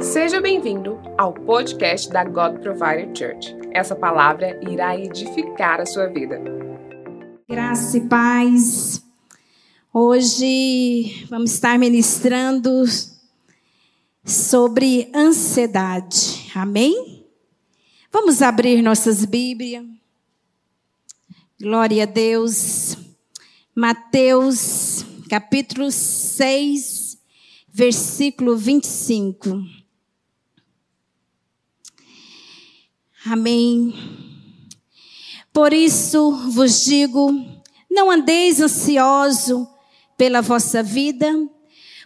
[0.00, 3.54] Seja bem-vindo ao podcast da God Provider Church.
[3.72, 6.40] Essa palavra irá edificar a sua vida.
[7.48, 9.04] Graça e paz.
[9.92, 12.84] Hoje vamos estar ministrando
[14.24, 16.50] sobre ansiedade.
[16.54, 17.26] Amém?
[18.10, 19.84] Vamos abrir nossas Bíblias.
[21.60, 22.96] Glória a Deus.
[23.74, 26.93] Mateus, capítulo 6,
[27.74, 29.60] versículo 25.
[33.26, 33.92] Amém.
[35.52, 37.32] Por isso vos digo:
[37.90, 39.68] não andeis ansioso
[40.16, 41.28] pela vossa vida,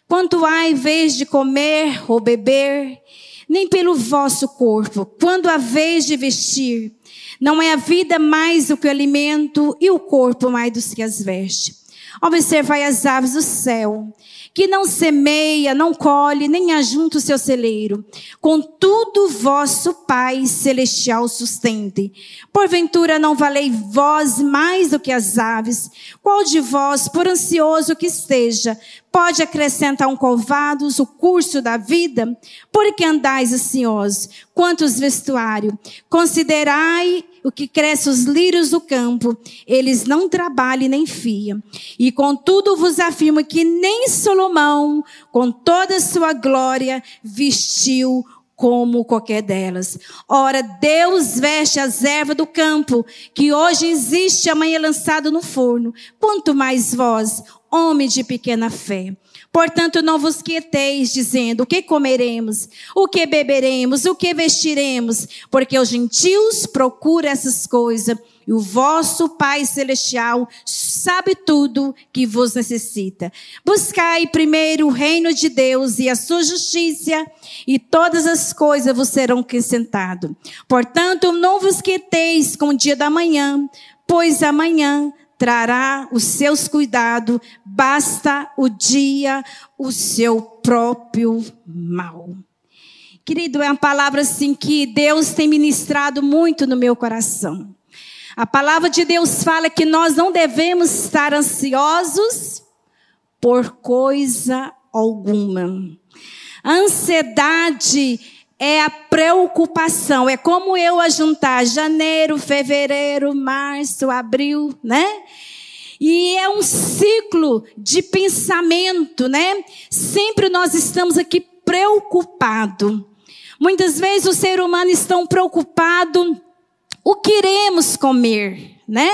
[0.08, 2.98] quanto há em vez de comer ou beber,
[3.46, 6.94] nem pelo vosso corpo, quando há vez de vestir.
[7.38, 11.02] Não é a vida mais do que o alimento e o corpo mais do que
[11.02, 11.86] as vestes.
[12.22, 14.12] Observai as aves do céu,
[14.54, 18.04] que não semeia, não colhe, nem ajunta o seu celeiro.
[18.40, 22.12] Contudo, vosso Pai celestial sustente.
[22.52, 25.90] Porventura não valei vós mais do que as aves?
[26.22, 28.78] Qual de vós, por ansioso que esteja,
[29.12, 32.36] pode acrescentar um covados o curso da vida?
[32.72, 34.28] Por que andais ansiosos?
[34.54, 35.78] Quantos vestuário?
[36.08, 41.62] Considerai o que cresce os lírios do campo, eles não trabalham nem fiam.
[41.98, 49.40] E contudo vos afirmo que nem Salomão, com toda a sua glória, vestiu como qualquer
[49.40, 49.98] delas.
[50.28, 55.94] Ora, Deus veste as ervas do campo, que hoje existe, amanhã lançado no forno.
[56.18, 59.16] Quanto mais vós, homem de pequena fé.
[59.50, 65.78] Portanto, não vos quieteis dizendo o que comeremos, o que beberemos, o que vestiremos, porque
[65.78, 73.30] os gentios procuram essas coisas, e o vosso Pai Celestial sabe tudo que vos necessita.
[73.64, 77.26] Buscai primeiro o reino de Deus e a sua justiça,
[77.66, 80.30] e todas as coisas vos serão acrescentadas.
[80.66, 83.68] Portanto, não vos quieteis com o dia da manhã,
[84.06, 89.44] pois amanhã trará os seus cuidados, basta o dia
[89.78, 92.36] o seu próprio mal.
[93.24, 97.74] Querido, é uma palavra assim que Deus tem ministrado muito no meu coração.
[98.34, 102.62] A palavra de Deus fala que nós não devemos estar ansiosos
[103.40, 105.96] por coisa alguma.
[106.64, 110.28] A ansiedade é a preocupação.
[110.28, 115.04] É como eu ajuntar janeiro, fevereiro, março, abril, né?
[116.00, 119.64] E é um ciclo de pensamento, né?
[119.90, 123.08] Sempre nós estamos aqui preocupado.
[123.60, 126.40] Muitas vezes o ser humano está preocupado
[127.04, 129.10] o que iremos comer, né?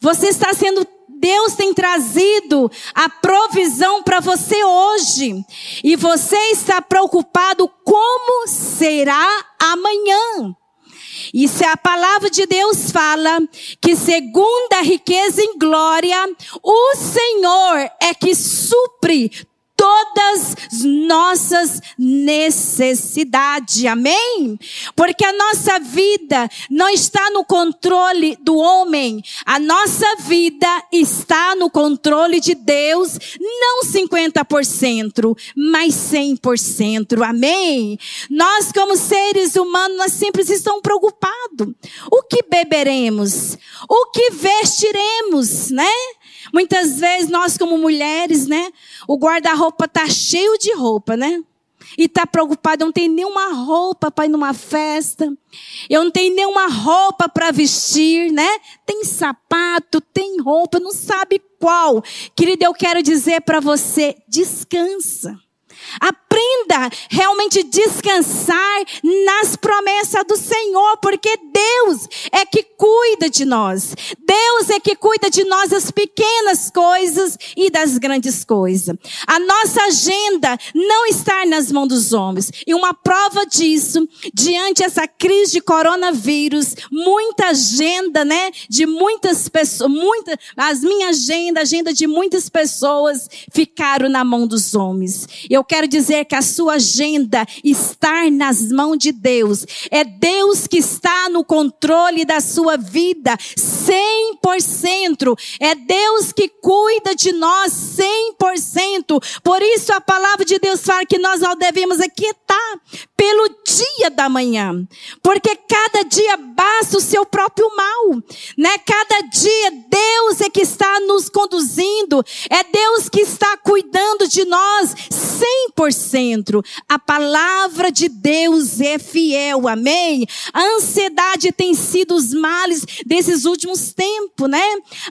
[0.00, 0.86] Você está sendo
[1.18, 5.44] Deus tem trazido a provisão para você hoje.
[5.82, 10.54] E você está preocupado como será amanhã.
[11.34, 13.40] E se a palavra de Deus fala
[13.80, 16.16] que segundo a riqueza em glória,
[16.62, 19.30] o Senhor é que supre
[19.78, 23.84] todas nossas necessidades.
[23.84, 24.58] Amém?
[24.96, 29.22] Porque a nossa vida não está no controle do homem.
[29.46, 37.22] A nossa vida está no controle de Deus, não 50%, mas 100%.
[37.24, 37.96] Amém?
[38.28, 41.68] Nós como seres humanos, nós sempre estamos preocupados.
[42.10, 43.56] O que beberemos?
[43.88, 45.86] O que vestiremos, né?
[46.52, 48.70] Muitas vezes nós como mulheres, né?
[49.06, 51.42] O guarda-roupa tá cheio de roupa, né?
[51.96, 55.32] E tá preocupado, não tenho nenhuma roupa para ir numa festa.
[55.88, 58.48] Eu não tenho nenhuma roupa para vestir, né?
[58.84, 62.02] Tem sapato, tem roupa, não sabe qual.
[62.36, 65.38] Querida, eu quero dizer para você, descansa.
[67.10, 73.94] Realmente descansar nas promessas do Senhor, porque Deus é que cuida de nós.
[74.18, 78.96] Deus é que cuida de nós das pequenas coisas e das grandes coisas.
[79.26, 82.50] A nossa agenda não está nas mãos dos homens.
[82.66, 89.90] E uma prova disso, diante dessa crise de coronavírus, muita agenda, né, de muitas pessoas,
[89.90, 95.26] muita, as minha agenda, a agenda de muitas pessoas ficaram na mão dos homens.
[95.48, 99.64] Eu quero dizer que a sua agenda está nas mãos de Deus.
[99.90, 105.36] É Deus que está no controle da sua vida, 100%.
[105.58, 107.72] É Deus que cuida de nós,
[108.40, 109.40] 100%.
[109.42, 112.80] Por isso a palavra de Deus fala que nós não devemos aquietar
[113.16, 114.86] pelo dia da manhã,
[115.22, 118.22] porque cada dia basta o seu próprio mal,
[118.56, 118.78] né?
[118.78, 124.94] Cada dia Deus é que está nos conduzindo, é Deus que está cuidando de nós
[125.76, 126.17] 100%.
[126.88, 130.26] A palavra de Deus é fiel, amém?
[130.52, 134.62] A ansiedade tem sido os males desses últimos tempos, né?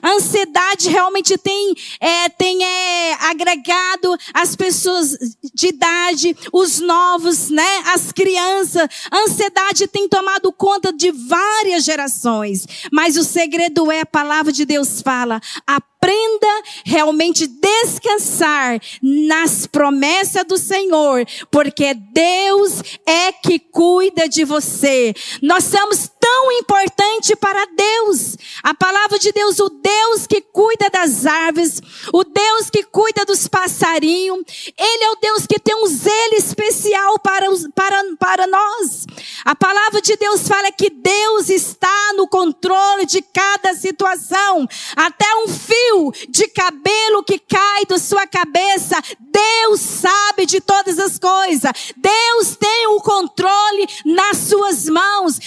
[0.02, 5.16] A ansiedade realmente tem, é, tem é, agregado as pessoas
[5.54, 7.82] de idade, os novos, né?
[7.86, 8.88] As crianças.
[9.10, 12.66] A ansiedade tem tomado conta de várias gerações.
[12.92, 15.40] Mas o segredo é a palavra de Deus fala.
[16.00, 25.12] Aprenda realmente descansar nas promessas do Senhor, porque Deus é que cuida de você.
[25.42, 28.36] Nós somos tão importante para Deus.
[28.62, 31.80] A palavra de Deus, o Deus que cuida das árvores,
[32.12, 34.44] o Deus que cuida dos passarinhos,
[34.76, 39.06] Ele é o Deus que tem um zelo especial para, para, para nós.
[39.44, 45.48] A palavra de Deus fala que Deus está no controle de cada situação, até um
[45.48, 51.70] fio de cabelo que cai da sua cabeça, Deus sabe de todas as coisas.
[51.96, 55.38] Deus tem o controle nas suas mãos.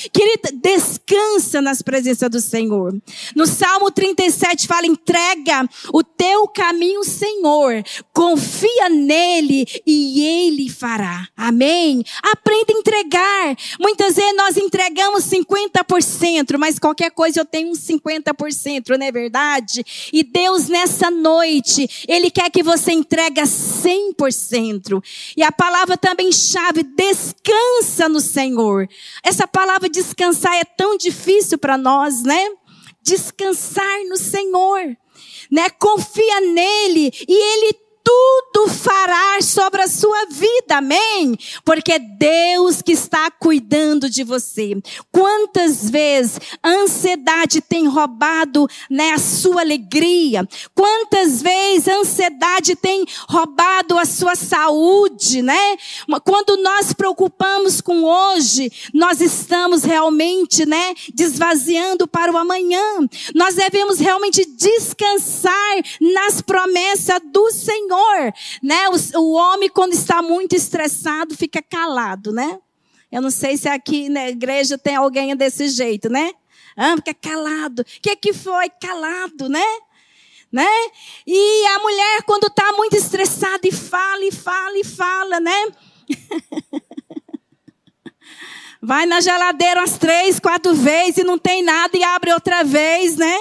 [0.71, 2.93] Descansa nas presenças do Senhor.
[3.35, 7.83] No Salmo 37 fala: entrega o teu caminho, Senhor.
[8.13, 11.27] Confia nele e ele fará.
[11.35, 12.03] Amém?
[12.23, 13.57] Aprenda a entregar.
[13.79, 19.83] Muitas vezes nós entregamos 50%, mas qualquer coisa eu tenho uns 50%, não é verdade?
[20.13, 25.03] E Deus nessa noite, ele quer que você entregue 100%.
[25.35, 28.87] E a palavra também chave, descansa no Senhor.
[29.23, 32.49] Essa palavra descansar é tão difícil para nós, né?
[33.01, 34.95] Descansar no Senhor,
[35.49, 35.69] né?
[35.71, 41.37] Confia nele e ele tudo fará sobre a sua vida, amém?
[41.63, 44.73] Porque é Deus que está cuidando de você.
[45.11, 50.47] Quantas vezes a ansiedade tem roubado né, a sua alegria?
[50.73, 55.77] Quantas vezes a ansiedade tem roubado a sua saúde, né?
[56.23, 62.81] Quando nós preocupamos com hoje, nós estamos realmente, né, desvaziando para o amanhã.
[63.35, 65.51] Nós devemos realmente descansar
[65.99, 67.90] nas promessas do Senhor.
[67.91, 68.33] Senhor,
[68.63, 68.87] né?
[68.89, 72.57] O, o homem quando está muito estressado fica calado, né?
[73.11, 76.31] Eu não sei se aqui na igreja tem alguém desse jeito, né?
[76.77, 77.81] Ah, fica calado.
[77.81, 78.69] O que, que foi?
[78.69, 79.65] Calado, né?
[80.49, 80.67] Né?
[81.27, 85.67] E a mulher, quando está muito estressada, e fala, e fala, e fala, né?
[88.81, 93.15] Vai na geladeira umas três, quatro vezes e não tem nada e abre outra vez,
[93.15, 93.37] né?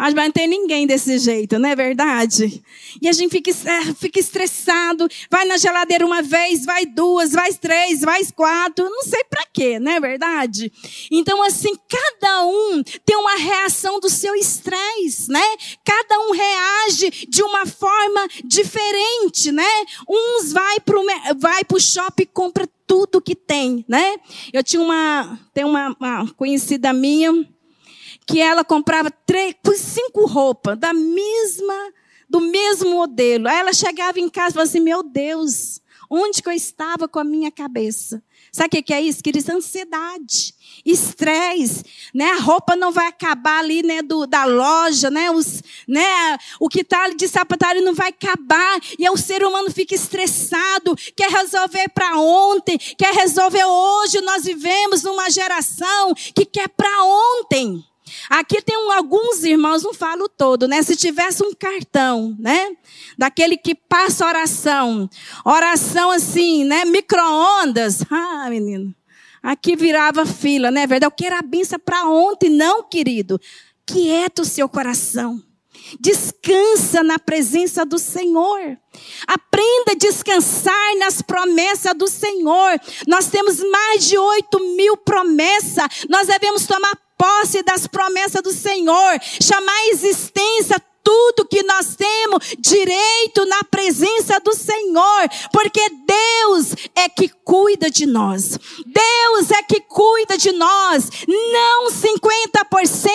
[0.00, 2.62] Mas não tem ninguém desse jeito, não é verdade?
[3.02, 7.52] E a gente fica, é, fica estressado, vai na geladeira uma vez, vai duas, vai
[7.52, 10.72] três, vai quatro, não sei para quê, não é verdade?
[11.10, 15.44] Então, assim, cada um tem uma reação do seu estresse, né?
[15.84, 19.68] Cada um reage de uma forma diferente, né?
[20.08, 21.04] Uns vai pro,
[21.36, 24.16] vai pro shopping e compra tudo que tem, né?
[24.50, 27.32] Eu tinha uma, tem uma, uma conhecida minha,
[28.30, 31.74] que ela comprava três, cinco roupas da mesma,
[32.28, 33.48] do mesmo modelo.
[33.48, 37.18] Aí ela chegava em casa e falava assim: Meu Deus, onde que eu estava com
[37.18, 38.22] a minha cabeça?
[38.52, 39.48] Sabe o que é isso, queridos?
[39.48, 40.54] Ansiedade,
[40.84, 41.84] estresse,
[42.14, 42.30] né?
[42.30, 45.30] A roupa não vai acabar ali, né, do, da loja, né?
[45.30, 46.36] Os, né?
[46.60, 48.80] O que está ali de sapataria não vai acabar.
[48.96, 54.20] E aí o ser humano fica estressado, quer resolver para ontem, quer resolver hoje.
[54.20, 57.84] Nós vivemos numa geração que quer para ontem.
[58.30, 60.80] Aqui tem um, alguns irmãos, não falo todo, né?
[60.82, 62.76] Se tivesse um cartão, né?
[63.18, 65.10] Daquele que passa oração.
[65.44, 66.84] Oração assim, né?
[66.84, 68.04] Micro-ondas.
[68.08, 68.94] Ah, menino.
[69.42, 70.86] Aqui virava fila, né?
[70.86, 71.06] Verdade?
[71.06, 73.40] Eu quero a benção para ontem, não, querido.
[73.84, 75.42] Quieta o seu coração.
[75.98, 78.78] Descansa na presença do Senhor.
[79.26, 82.80] Aprenda a descansar nas promessas do Senhor.
[83.08, 86.06] Nós temos mais de 8 mil promessas.
[86.08, 92.54] Nós devemos tomar posse das promessas do Senhor, chamar a existência tudo que nós temos
[92.58, 98.58] direito na presença do Senhor, porque Deus é que cuida de nós.
[98.86, 103.10] Deus é que cuida de nós, não 50%,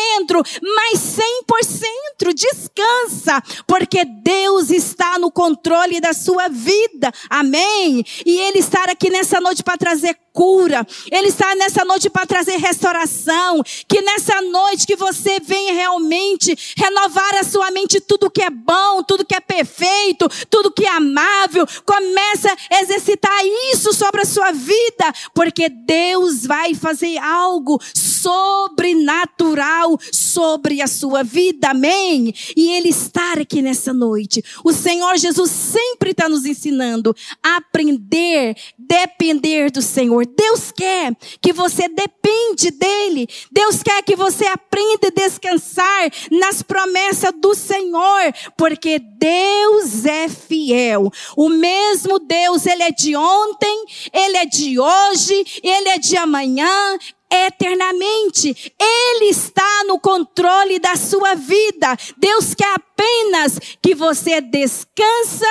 [0.61, 1.95] mas 100%.
[2.33, 7.11] Descansa, porque Deus está no controle da sua vida.
[7.29, 8.03] Amém.
[8.25, 10.85] E ele está aqui nessa noite para trazer cura.
[11.11, 13.61] Ele está nessa noite para trazer restauração.
[13.87, 19.01] Que nessa noite que você venha realmente renovar a sua somente tudo que é bom,
[19.01, 21.65] tudo que é perfeito, tudo que é amável.
[21.83, 23.39] Começa a exercitar
[23.73, 31.71] isso sobre a sua vida, porque Deus vai fazer algo sobrenatural sobre a sua vida.
[31.71, 32.33] Amém?
[32.55, 34.43] E Ele está aqui nessa noite.
[34.63, 40.24] O Senhor Jesus sempre está nos ensinando a aprender, depender do Senhor.
[40.25, 43.27] Deus quer que você depende dEle.
[43.51, 51.11] Deus quer que você aprenda a descansar nas promessas do Senhor, porque Deus é fiel.
[51.35, 56.97] O mesmo Deus, Ele é de ontem, Ele é de hoje, Ele é de amanhã,
[57.29, 58.73] eternamente.
[58.79, 61.97] Ele está no controle da sua vida.
[62.17, 65.47] Deus quer apenas que você descansa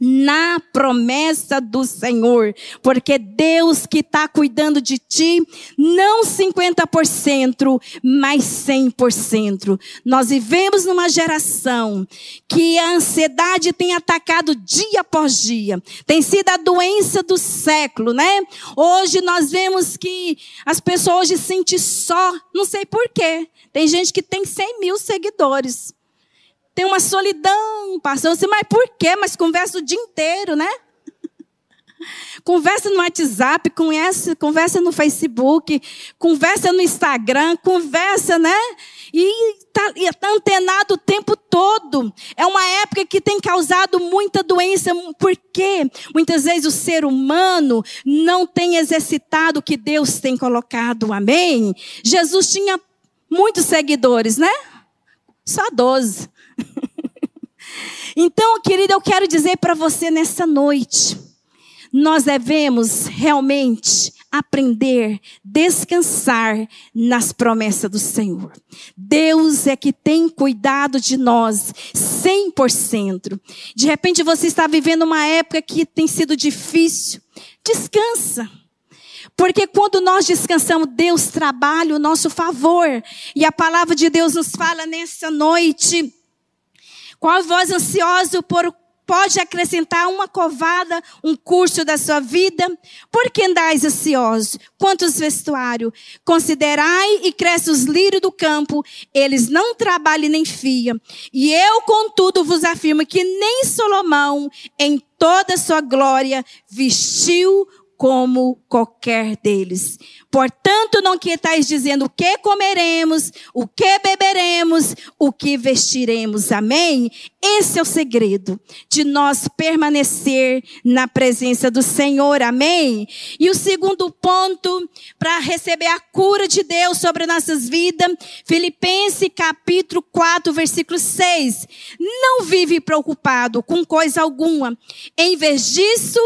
[0.00, 5.42] na promessa do Senhor, porque Deus que está cuidando de ti,
[5.76, 9.78] não 50%, mas 100%.
[10.04, 12.06] Nós vivemos numa geração
[12.48, 18.42] que a ansiedade tem atacado dia após dia, tem sido a doença do século, né?
[18.76, 23.48] Hoje nós vemos que as pessoas hoje sentem só, não sei porquê.
[23.72, 25.95] Tem gente que tem 100 mil seguidores.
[26.76, 28.36] Tem uma solidão, pastor.
[28.36, 29.16] Você, mas por quê?
[29.16, 30.68] Mas conversa o dia inteiro, né?
[32.44, 35.80] Conversa no WhatsApp, conversa, conversa no Facebook,
[36.18, 38.54] conversa no Instagram, conversa, né?
[39.10, 39.90] E está
[40.20, 42.12] tá antenado o tempo todo.
[42.36, 48.46] É uma época que tem causado muita doença, porque muitas vezes o ser humano não
[48.46, 51.10] tem exercitado o que Deus tem colocado.
[51.10, 51.74] Amém?
[52.04, 52.78] Jesus tinha
[53.30, 54.52] muitos seguidores, né?
[55.42, 56.35] Só 12.
[58.16, 61.18] Então, querida, eu quero dizer para você nessa noite,
[61.92, 68.52] nós devemos realmente aprender, descansar nas promessas do Senhor.
[68.96, 73.40] Deus é que tem cuidado de nós 100%.
[73.74, 77.20] De repente você está vivendo uma época que tem sido difícil.
[77.64, 78.50] Descansa.
[79.36, 83.02] Porque quando nós descansamos, Deus trabalha o nosso favor.
[83.34, 86.12] E a palavra de Deus nos fala nessa noite.
[87.26, 88.72] Qual voz ansiosa por
[89.04, 92.64] pode acrescentar uma covada, um curso da sua vida?
[93.10, 94.56] Por que andais ansiosos?
[94.78, 95.92] Quantos vestuário?
[96.24, 98.80] Considerai e cresce os lírios do campo,
[99.12, 101.00] eles não trabalham nem fiam.
[101.32, 107.66] E eu, contudo, vos afirmo que nem Salomão, em toda a sua glória, vestiu
[107.96, 109.98] como qualquer deles.
[110.30, 116.52] Portanto, não que estáis dizendo o que comeremos, o que beberemos, o que vestiremos.
[116.52, 117.10] Amém?
[117.42, 118.60] Esse é o segredo
[118.90, 122.42] de nós permanecer na presença do Senhor.
[122.42, 123.08] Amém?
[123.40, 130.02] E o segundo ponto para receber a cura de Deus sobre nossas vidas, Filipenses capítulo
[130.02, 131.66] 4, versículo 6.
[131.98, 134.76] Não vive preocupado com coisa alguma.
[135.16, 136.20] Em vez disso,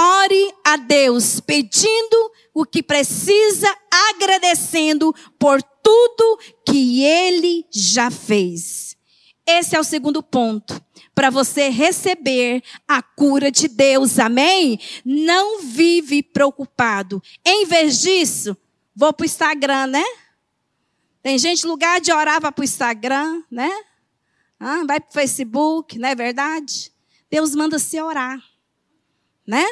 [0.00, 3.66] Ore a Deus pedindo o que precisa,
[4.10, 8.96] agradecendo por tudo que Ele já fez.
[9.44, 10.80] Esse é o segundo ponto.
[11.16, 14.78] Para você receber a cura de Deus, amém?
[15.04, 17.20] Não vive preocupado.
[17.44, 18.56] Em vez disso,
[18.94, 20.04] vou para o Instagram, né?
[21.24, 23.70] Tem gente, lugar de orar, vai para o Instagram, né?
[24.60, 26.92] Ah, vai para o Facebook, não é verdade?
[27.28, 28.40] Deus manda se orar,
[29.44, 29.66] né?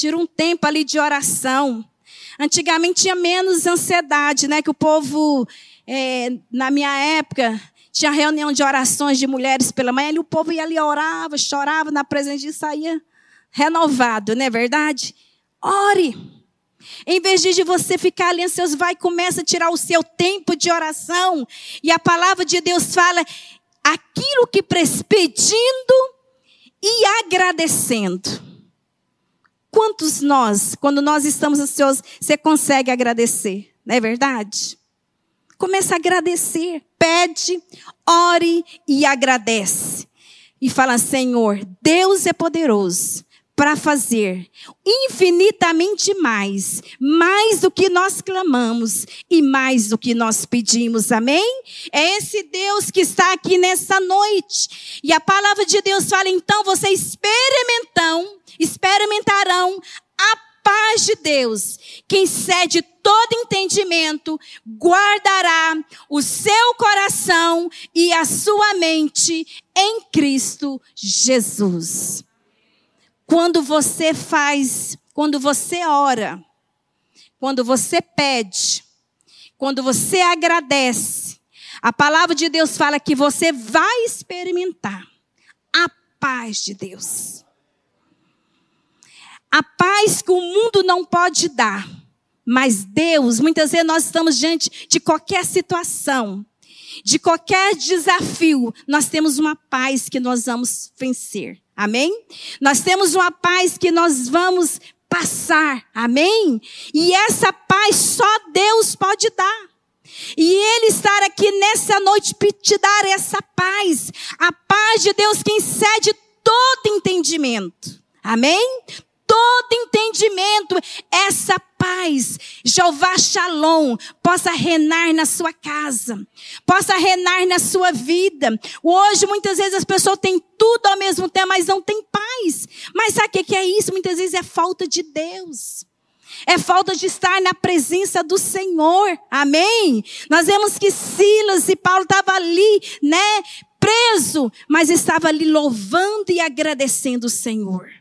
[0.00, 1.84] Tira um tempo ali de oração.
[2.38, 4.62] Antigamente tinha menos ansiedade, né?
[4.62, 5.46] Que o povo,
[5.86, 7.60] é, na minha época,
[7.92, 11.90] tinha reunião de orações de mulheres pela manhã, e o povo ia ali, orava, chorava
[11.90, 12.98] na presença de saía
[13.50, 15.14] renovado, não é verdade?
[15.60, 16.16] Ore.
[17.06, 20.72] Em vez de você ficar ali ansioso, vai começa a tirar o seu tempo de
[20.72, 21.46] oração.
[21.82, 23.22] E a palavra de Deus fala
[23.84, 25.94] aquilo que pedindo
[26.82, 28.49] e agradecendo.
[29.70, 33.72] Quantos nós, quando nós estamos ansiosos, você consegue agradecer?
[33.84, 34.78] Não é verdade?
[35.56, 37.62] Começa a agradecer, pede,
[38.08, 40.08] ore e agradece.
[40.60, 43.24] E fala, Senhor, Deus é poderoso
[43.60, 44.50] para fazer
[44.86, 51.12] infinitamente mais, mais do que nós clamamos e mais do que nós pedimos.
[51.12, 51.44] Amém?
[51.92, 55.00] É esse Deus que está aqui nessa noite.
[55.04, 59.78] E a palavra de Deus fala, então, vocês experimentam, experimentarão
[60.18, 65.76] a paz de Deus, que excede todo entendimento, guardará
[66.08, 72.24] o seu coração e a sua mente em Cristo Jesus.
[73.30, 76.44] Quando você faz, quando você ora,
[77.38, 78.84] quando você pede,
[79.56, 81.40] quando você agradece,
[81.82, 85.06] A palavra de Deus fala que você vai experimentar
[85.74, 87.44] a paz de Deus.
[89.50, 91.88] A paz que o mundo não pode dar.
[92.44, 96.44] Mas Deus, muitas vezes nós estamos diante de qualquer situação,
[97.04, 101.62] de qualquer desafio, nós temos uma paz que nós vamos vencer.
[101.80, 102.26] Amém?
[102.60, 105.82] Nós temos uma paz que nós vamos passar.
[105.94, 106.60] Amém?
[106.92, 109.70] E essa paz só Deus pode dar.
[110.36, 114.12] E Ele estar aqui nessa noite para te dar essa paz.
[114.38, 116.12] A paz de Deus que excede
[116.44, 117.98] todo entendimento.
[118.22, 118.82] Amém?
[119.30, 120.74] Todo entendimento,
[121.08, 126.18] essa paz, Jeová Shalom, possa reinar na sua casa,
[126.66, 128.58] possa reinar na sua vida.
[128.82, 132.66] Hoje, muitas vezes, as pessoas têm tudo ao mesmo tempo, mas não têm paz.
[132.92, 133.92] Mas sabe o que é isso?
[133.92, 135.84] Muitas vezes é falta de Deus.
[136.44, 139.16] É falta de estar na presença do Senhor.
[139.30, 140.02] Amém?
[140.28, 143.42] Nós vemos que Silas e Paulo estavam ali, né?
[143.78, 147.99] Preso, mas estava ali louvando e agradecendo o Senhor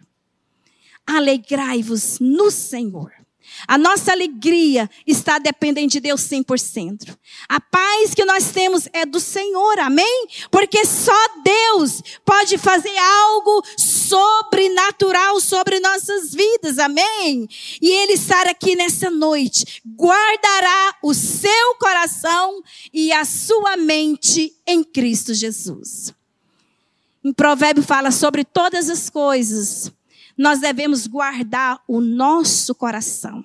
[1.15, 3.11] alegrai-vos no Senhor.
[3.67, 7.17] A nossa alegria está dependente de Deus 100%.
[7.47, 10.27] A paz que nós temos é do Senhor, amém?
[10.51, 11.11] Porque só
[11.43, 17.47] Deus pode fazer algo sobrenatural sobre nossas vidas, amém?
[17.81, 22.61] E Ele estar aqui nessa noite guardará o seu coração
[22.93, 26.13] e a sua mente em Cristo Jesus.
[27.23, 29.91] Em Provérbio fala sobre todas as coisas
[30.39, 33.43] nós devemos guardar o nosso coração.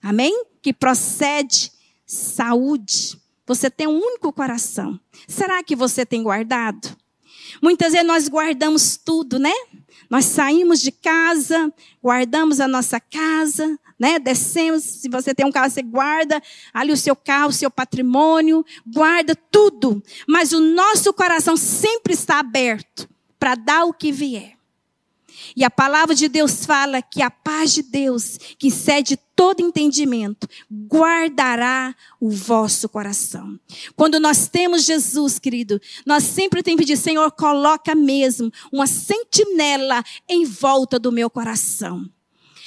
[0.00, 0.44] Amém?
[0.62, 1.72] Que procede
[2.06, 3.20] saúde.
[3.44, 5.00] Você tem um único coração.
[5.26, 6.96] Será que você tem guardado?
[7.60, 9.52] Muitas vezes nós guardamos tudo, né?
[10.08, 14.20] Nós saímos de casa, guardamos a nossa casa, né?
[14.20, 16.40] Descemos, se você tem um carro, você guarda
[16.72, 20.00] ali o seu carro, o seu patrimônio, guarda tudo.
[20.28, 23.08] Mas o nosso coração sempre está aberto
[23.40, 24.55] para dar o que vier.
[25.54, 30.48] E a palavra de Deus fala que a paz de Deus, que cede todo entendimento,
[30.70, 33.60] guardará o vosso coração.
[33.94, 40.02] Quando nós temos Jesus, querido, nós sempre temos que pedir, Senhor, coloca mesmo uma sentinela
[40.28, 42.08] em volta do meu coração.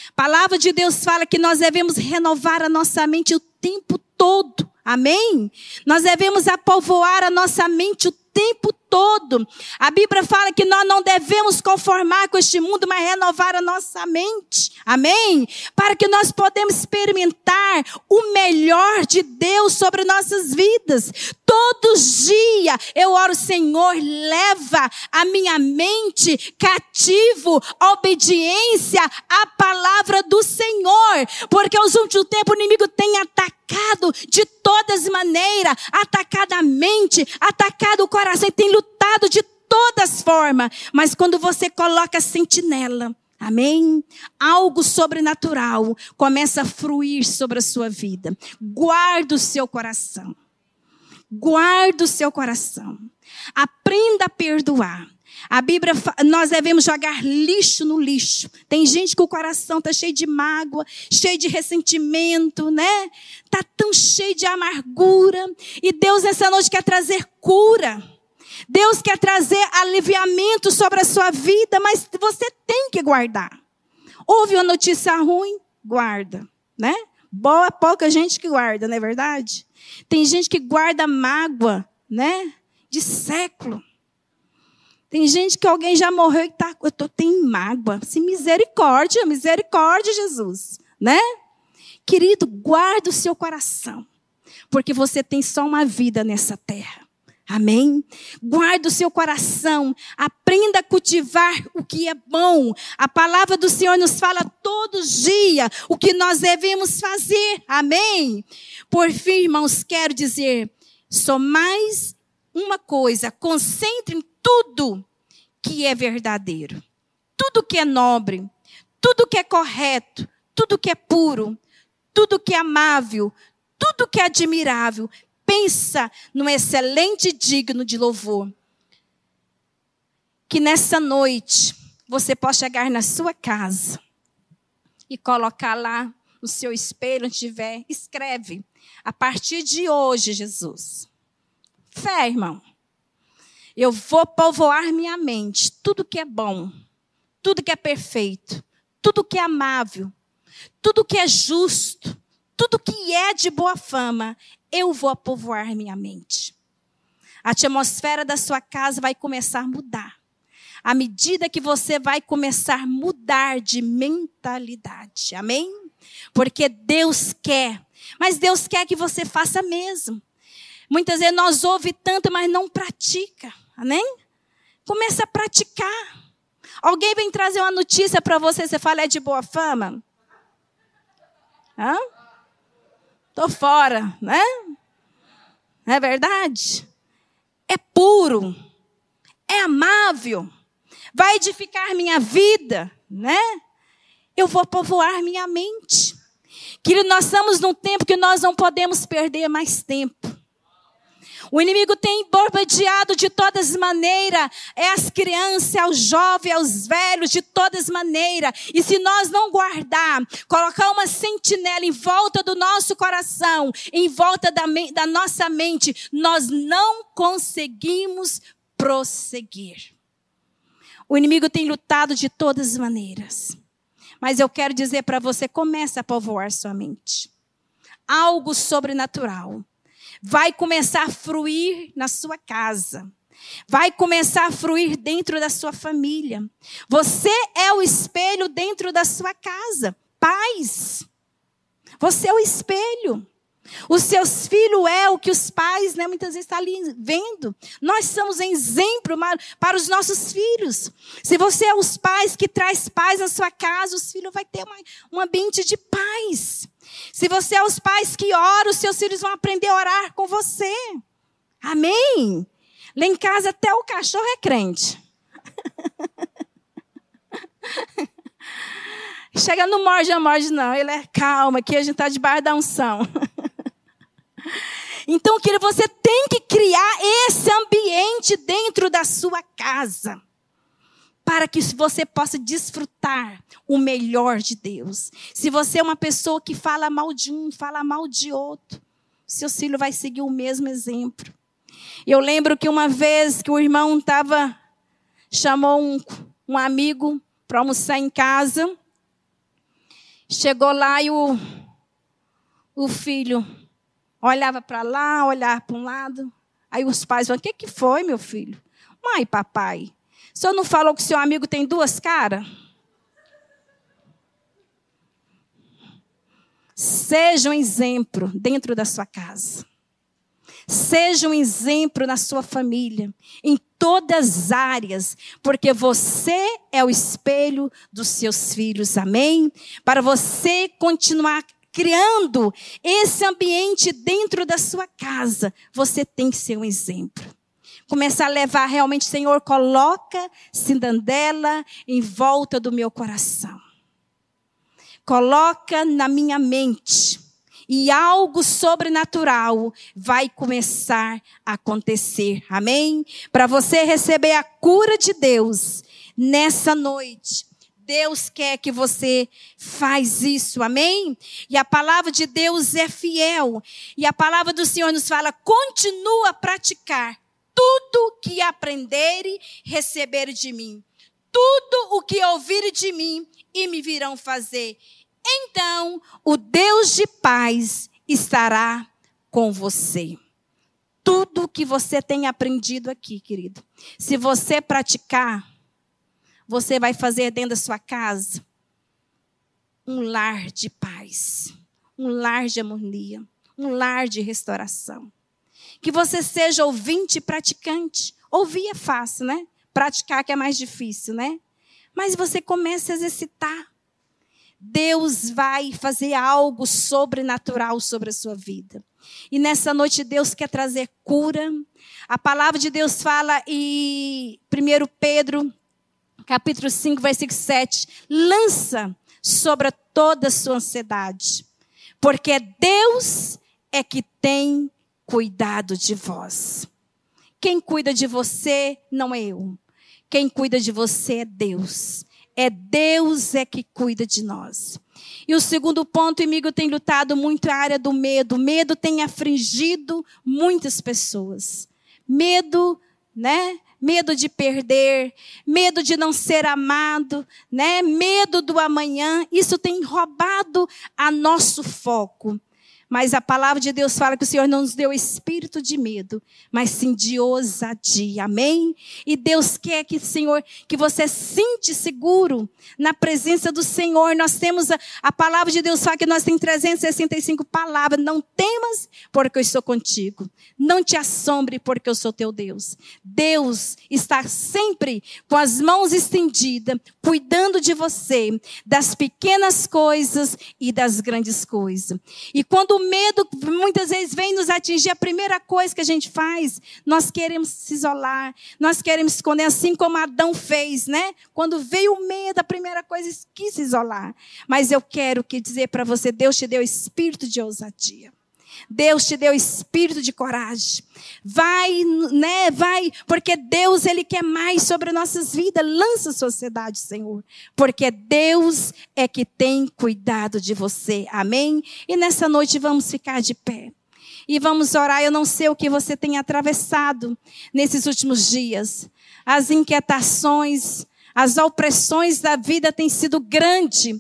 [0.10, 4.70] A palavra de Deus fala que nós devemos renovar a nossa mente o tempo todo.
[4.84, 5.52] Amém?
[5.86, 9.48] Nós devemos apovoar a nossa mente o tempo todo.
[9.78, 14.06] A Bíblia fala que nós não devemos conformar com este mundo, mas renovar a nossa
[14.06, 14.72] mente.
[14.86, 15.48] Amém?
[15.76, 21.12] Para que nós podemos experimentar o melhor de Deus sobre nossas vidas.
[21.82, 27.62] Todos os dias eu oro, Senhor, leva a minha mente cativo,
[27.94, 31.28] obediência à palavra do Senhor.
[31.50, 38.04] Porque aos últimos tempos o inimigo tem atacado de todas maneiras, atacado a mente, atacado
[38.04, 44.04] o coração, e tem lutado de todas formas, mas quando você coloca sentinela, Amém?
[44.38, 48.38] Algo sobrenatural começa a fruir sobre a sua vida.
[48.60, 50.36] Guarda o seu coração.
[51.32, 52.98] Guarda o seu coração.
[53.54, 55.08] Aprenda a perdoar.
[55.50, 55.94] A Bíblia,
[56.26, 58.50] nós devemos jogar lixo no lixo.
[58.68, 63.10] Tem gente que o coração está cheio de mágoa, cheio de ressentimento, né?
[63.46, 65.46] Está tão cheio de amargura.
[65.82, 68.04] E Deus essa noite quer trazer cura.
[68.68, 73.60] Deus quer trazer aliviamento sobre a sua vida, mas você tem que guardar.
[74.28, 75.58] Houve uma notícia ruim?
[75.84, 76.94] Guarda, né?
[77.32, 79.66] Boa, pouca gente que guarda, não é verdade?
[80.08, 82.54] Tem gente que guarda mágoa, né?
[82.90, 83.84] De século.
[85.10, 88.00] Tem gente que alguém já morreu e tá, eu tô, tem mágoa.
[88.04, 91.20] Se misericórdia, misericórdia, Jesus, né?
[92.06, 94.06] Querido, guarda o seu coração,
[94.70, 97.09] porque você tem só uma vida nessa terra.
[97.50, 98.04] Amém?
[98.44, 102.72] Guarda o seu coração, aprenda a cultivar o que é bom.
[102.96, 107.64] A palavra do Senhor nos fala todos os dias o que nós devemos fazer.
[107.68, 108.46] Amém?
[108.88, 110.70] Por fim, irmãos, quero dizer,
[111.10, 112.16] só mais
[112.54, 115.04] uma coisa, concentre em tudo
[115.60, 116.84] que é verdadeiro,
[117.36, 118.48] tudo que é nobre,
[119.02, 121.58] tudo que é correto, tudo que é puro,
[122.14, 123.34] tudo que é amável,
[123.80, 125.10] tudo que é admirável,
[125.50, 128.54] pensa no excelente digno de louvor.
[130.48, 131.76] Que nessa noite
[132.08, 134.00] você possa chegar na sua casa
[135.10, 138.64] e colocar lá no seu espelho, onde tiver, escreve.
[139.04, 141.10] A partir de hoje, Jesus.
[141.90, 142.62] Fé, irmão.
[143.76, 145.72] Eu vou povoar minha mente.
[145.82, 146.72] Tudo que é bom,
[147.42, 148.64] tudo que é perfeito,
[149.02, 150.12] tudo que é amável,
[150.80, 152.16] tudo que é justo,
[152.60, 154.36] tudo que é de boa fama,
[154.70, 156.54] eu vou povoar minha mente.
[157.42, 160.18] A atmosfera da sua casa vai começar a mudar.
[160.84, 165.36] À medida que você vai começar a mudar de mentalidade.
[165.36, 165.74] Amém?
[166.34, 167.82] Porque Deus quer.
[168.20, 170.22] Mas Deus quer que você faça mesmo.
[170.90, 173.54] Muitas vezes nós ouvimos tanto, mas não pratica.
[173.78, 174.18] Amém?
[174.86, 176.34] Começa a praticar.
[176.82, 180.04] Alguém vem trazer uma notícia para você, você fala, é de boa fama?
[181.78, 181.98] Hã?
[183.34, 184.42] Tô fora, né?
[185.86, 186.88] Não é verdade?
[187.68, 188.56] É puro,
[189.48, 190.48] é amável,
[191.14, 193.38] vai edificar minha vida, né?
[194.36, 196.16] Eu vou povoar minha mente.
[196.84, 200.39] Querido, nós estamos num tempo que nós não podemos perder mais tempo.
[201.52, 207.42] O inimigo tem bombardeado de todas maneiras, é as crianças, aos jovens, aos velhos, de
[207.42, 208.70] todas maneiras.
[208.74, 214.52] E se nós não guardar, colocar uma sentinela em volta do nosso coração, em volta
[214.52, 218.42] da, da nossa mente, nós não conseguimos
[218.78, 219.96] prosseguir.
[221.08, 223.58] O inimigo tem lutado de todas as maneiras.
[224.22, 227.32] Mas eu quero dizer para você, comece a povoar sua mente.
[228.08, 229.64] Algo sobrenatural
[230.22, 233.10] vai começar a fruir na sua casa.
[233.68, 236.44] Vai começar a fruir dentro da sua família.
[236.90, 239.96] Você é o espelho dentro da sua casa.
[240.20, 241.04] Pais.
[242.00, 243.26] Você é o espelho.
[243.88, 247.56] Os seus filhos é o que os pais, né, muitas vezes estão tá ali vendo.
[247.82, 249.16] Nós somos exemplo
[249.60, 250.92] para os nossos filhos.
[251.24, 254.64] Se você é os pais que traz paz na sua casa, os filhos vão ter
[254.64, 254.76] uma,
[255.12, 256.68] um ambiente de paz.
[257.14, 260.28] Se você é os pais que oram, os seus filhos vão aprender a orar com
[260.28, 260.74] você.
[261.62, 262.48] Amém?
[262.96, 265.02] Lá em casa até o cachorro é crente.
[269.38, 270.74] Chega no morde, não morde não.
[270.74, 273.02] Ele é calma, aqui a gente está debaixo da unção.
[275.12, 280.22] Então, querido, você tem que criar esse ambiente dentro da sua casa
[281.30, 285.12] para que você possa desfrutar o melhor de Deus.
[285.32, 288.82] Se você é uma pessoa que fala mal de um, fala mal de outro,
[289.28, 291.32] seu filho vai seguir o mesmo exemplo.
[292.08, 294.60] Eu lembro que uma vez que o irmão estava
[295.32, 296.00] chamou um,
[296.48, 298.76] um amigo para almoçar em casa,
[300.28, 301.38] chegou lá e o,
[302.76, 303.46] o filho
[304.20, 306.34] olhava para lá, olhava para um lado.
[306.72, 308.60] Aí os pais falam: O que, que foi, meu filho?
[309.04, 309.94] Mãe, papai,
[310.40, 312.48] o senhor não falou que seu amigo tem duas caras?
[316.74, 319.66] Seja um exemplo dentro da sua casa.
[320.66, 327.70] Seja um exemplo na sua família, em todas as áreas, porque você é o espelho
[327.92, 329.52] dos seus filhos, amém?
[329.84, 336.64] Para você continuar criando esse ambiente dentro da sua casa, você tem que ser um
[336.64, 337.39] exemplo
[337.90, 343.60] começar a levar realmente, Senhor, coloca Cindandela em volta do meu coração.
[345.04, 347.20] Coloca na minha mente.
[347.68, 352.44] E algo sobrenatural vai começar a acontecer.
[352.48, 353.04] Amém?
[353.32, 355.84] Para você receber a cura de Deus
[356.16, 357.48] nessa noite.
[357.78, 361.18] Deus quer que você faz isso, amém?
[361.50, 363.62] E a palavra de Deus é fiel.
[363.98, 367.19] E a palavra do Senhor nos fala: continua a praticar
[367.60, 370.82] tudo que aprenderem, receber de mim.
[371.30, 374.78] Tudo o que ouvirem de mim e me virão fazer.
[375.28, 378.90] Então, o Deus de paz estará
[379.30, 380.18] com você.
[381.04, 383.62] Tudo que você tem aprendido aqui, querido.
[383.98, 385.46] Se você praticar,
[386.48, 388.42] você vai fazer dentro da sua casa
[389.86, 391.54] um lar de paz,
[391.98, 393.22] um lar de harmonia,
[393.58, 395.12] um lar de restauração.
[395.82, 398.14] Que você seja ouvinte e praticante.
[398.32, 399.48] Ouvir é fácil, né?
[399.74, 401.40] Praticar que é mais difícil, né?
[401.96, 403.68] Mas você começa a exercitar.
[404.60, 408.84] Deus vai fazer algo sobrenatural sobre a sua vida.
[409.32, 411.50] E nessa noite Deus quer trazer cura.
[412.08, 415.54] A palavra de Deus fala em 1 Pedro,
[416.26, 421.46] capítulo 5, versículo 7, lança sobre toda a sua ansiedade,
[422.00, 423.38] porque Deus
[423.72, 424.72] é que tem
[425.10, 426.68] cuidado de vós.
[427.42, 429.58] Quem cuida de você não é eu.
[430.08, 432.06] Quem cuida de você é Deus.
[432.36, 434.80] É Deus é que cuida de nós.
[435.28, 438.38] E o segundo ponto, o inimigo tem lutado muito a área do medo.
[438.38, 441.68] Medo tem afligido muitas pessoas.
[442.08, 442.80] Medo,
[443.16, 443.60] né?
[443.82, 445.14] Medo de perder,
[445.48, 447.82] medo de não ser amado, né?
[447.82, 449.26] Medo do amanhã.
[449.32, 452.40] Isso tem roubado a nosso foco.
[452.90, 456.22] Mas a palavra de Deus fala que o Senhor não nos deu espírito de medo,
[456.52, 458.24] mas sim de ousadia.
[458.24, 458.76] Amém?
[459.06, 462.50] E Deus quer que, Senhor, que você sente seguro
[462.80, 464.16] na presença do Senhor.
[464.16, 468.04] Nós temos a, a palavra de Deus fala que nós temos 365 palavras.
[468.04, 470.28] Não temas, porque eu estou contigo.
[470.58, 472.76] Não te assombre, porque eu sou teu Deus.
[473.04, 481.00] Deus está sempre com as mãos estendidas, cuidando de você, das pequenas coisas e das
[481.02, 482.00] grandes coisas.
[482.34, 486.10] E quando o medo muitas vezes vem nos atingir, a primeira coisa que a gente
[486.10, 491.14] faz, nós queremos se isolar, nós queremos esconder, assim como Adão fez, né?
[491.34, 494.16] Quando veio o medo, a primeira coisa quis se isolar.
[494.48, 498.12] Mas eu quero que dizer para você, Deus te deu espírito de ousadia.
[498.70, 500.84] Deus te deu espírito de coragem.
[501.24, 502.50] Vai, né?
[502.52, 505.66] Vai, porque Deus ele quer mais sobre nossas vidas.
[505.66, 507.24] Lança sociedade, Senhor,
[507.56, 511.06] porque Deus é que tem cuidado de você.
[511.12, 511.62] Amém?
[511.88, 513.72] E nessa noite vamos ficar de pé.
[514.28, 515.02] E vamos orar.
[515.02, 517.18] Eu não sei o que você tem atravessado
[517.54, 518.90] nesses últimos dias.
[519.26, 524.00] As inquietações, as opressões da vida têm sido grandes,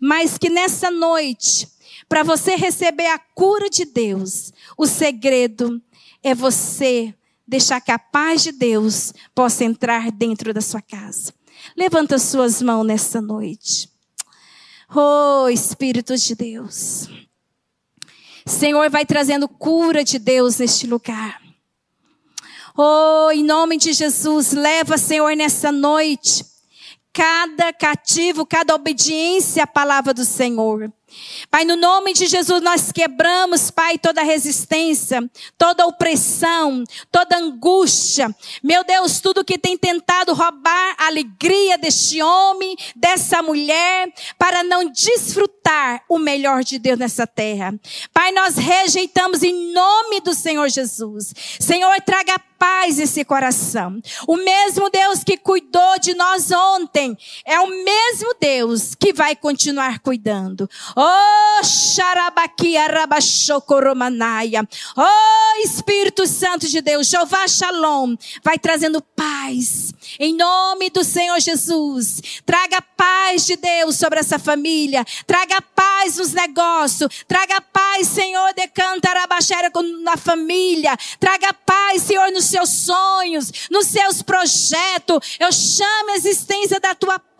[0.00, 1.68] mas que nessa noite
[2.08, 5.82] para você receber a cura de Deus, o segredo
[6.22, 7.14] é você
[7.46, 11.32] deixar que a paz de Deus possa entrar dentro da sua casa.
[11.76, 13.88] Levanta suas mãos nessa noite.
[14.94, 17.08] Oh, Espírito de Deus.
[18.46, 21.42] Senhor, vai trazendo cura de Deus neste lugar.
[22.76, 26.44] Oh, em nome de Jesus, leva, Senhor, nessa noite,
[27.12, 30.92] cada cativo, cada obediência à palavra do Senhor.
[31.50, 38.34] Pai, no nome de Jesus, nós quebramos, Pai, toda resistência, toda opressão, toda angústia.
[38.62, 44.90] Meu Deus, tudo que tem tentado roubar a alegria deste homem, dessa mulher, para não
[44.90, 47.74] desfrutar o melhor de Deus nessa terra.
[48.12, 51.32] Pai, nós rejeitamos em nome do Senhor Jesus.
[51.60, 54.00] Senhor, traga paz esse coração.
[54.26, 60.00] O mesmo Deus que cuidou de nós ontem é o mesmo Deus que vai continuar
[60.00, 60.68] cuidando.
[60.98, 64.66] Oh, Xarabaquia Rabachocoromanaya.
[64.96, 69.92] Oh, Espírito Santo de Deus, Jeová Shalom, vai trazendo paz.
[70.18, 72.40] Em nome do Senhor Jesus.
[72.46, 75.04] Traga paz de Deus sobre essa família.
[75.26, 77.24] Traga paz nos negócios.
[77.28, 79.70] Traga paz, Senhor, de Cantarabaxera
[80.02, 80.96] na família.
[81.20, 85.36] Traga paz, Senhor, nos seus sonhos, nos seus projetos.
[85.38, 87.35] Eu chamo a existência da tua paz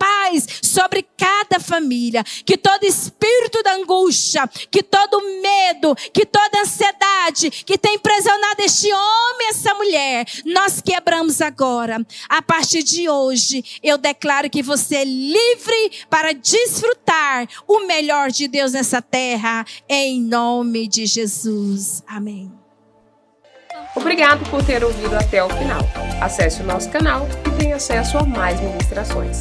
[0.61, 2.23] sobre cada família.
[2.45, 8.91] Que todo espírito da angústia, que todo medo, que toda ansiedade que tem prisionado este
[8.91, 12.05] homem, essa mulher, nós quebramos agora.
[12.29, 18.47] A partir de hoje, eu declaro que você é livre para desfrutar o melhor de
[18.47, 22.03] Deus nessa terra, em nome de Jesus.
[22.07, 22.51] Amém.
[23.95, 25.81] Obrigado por ter ouvido até o final.
[26.21, 29.37] Acesse o nosso canal e tenha acesso a mais ministrações.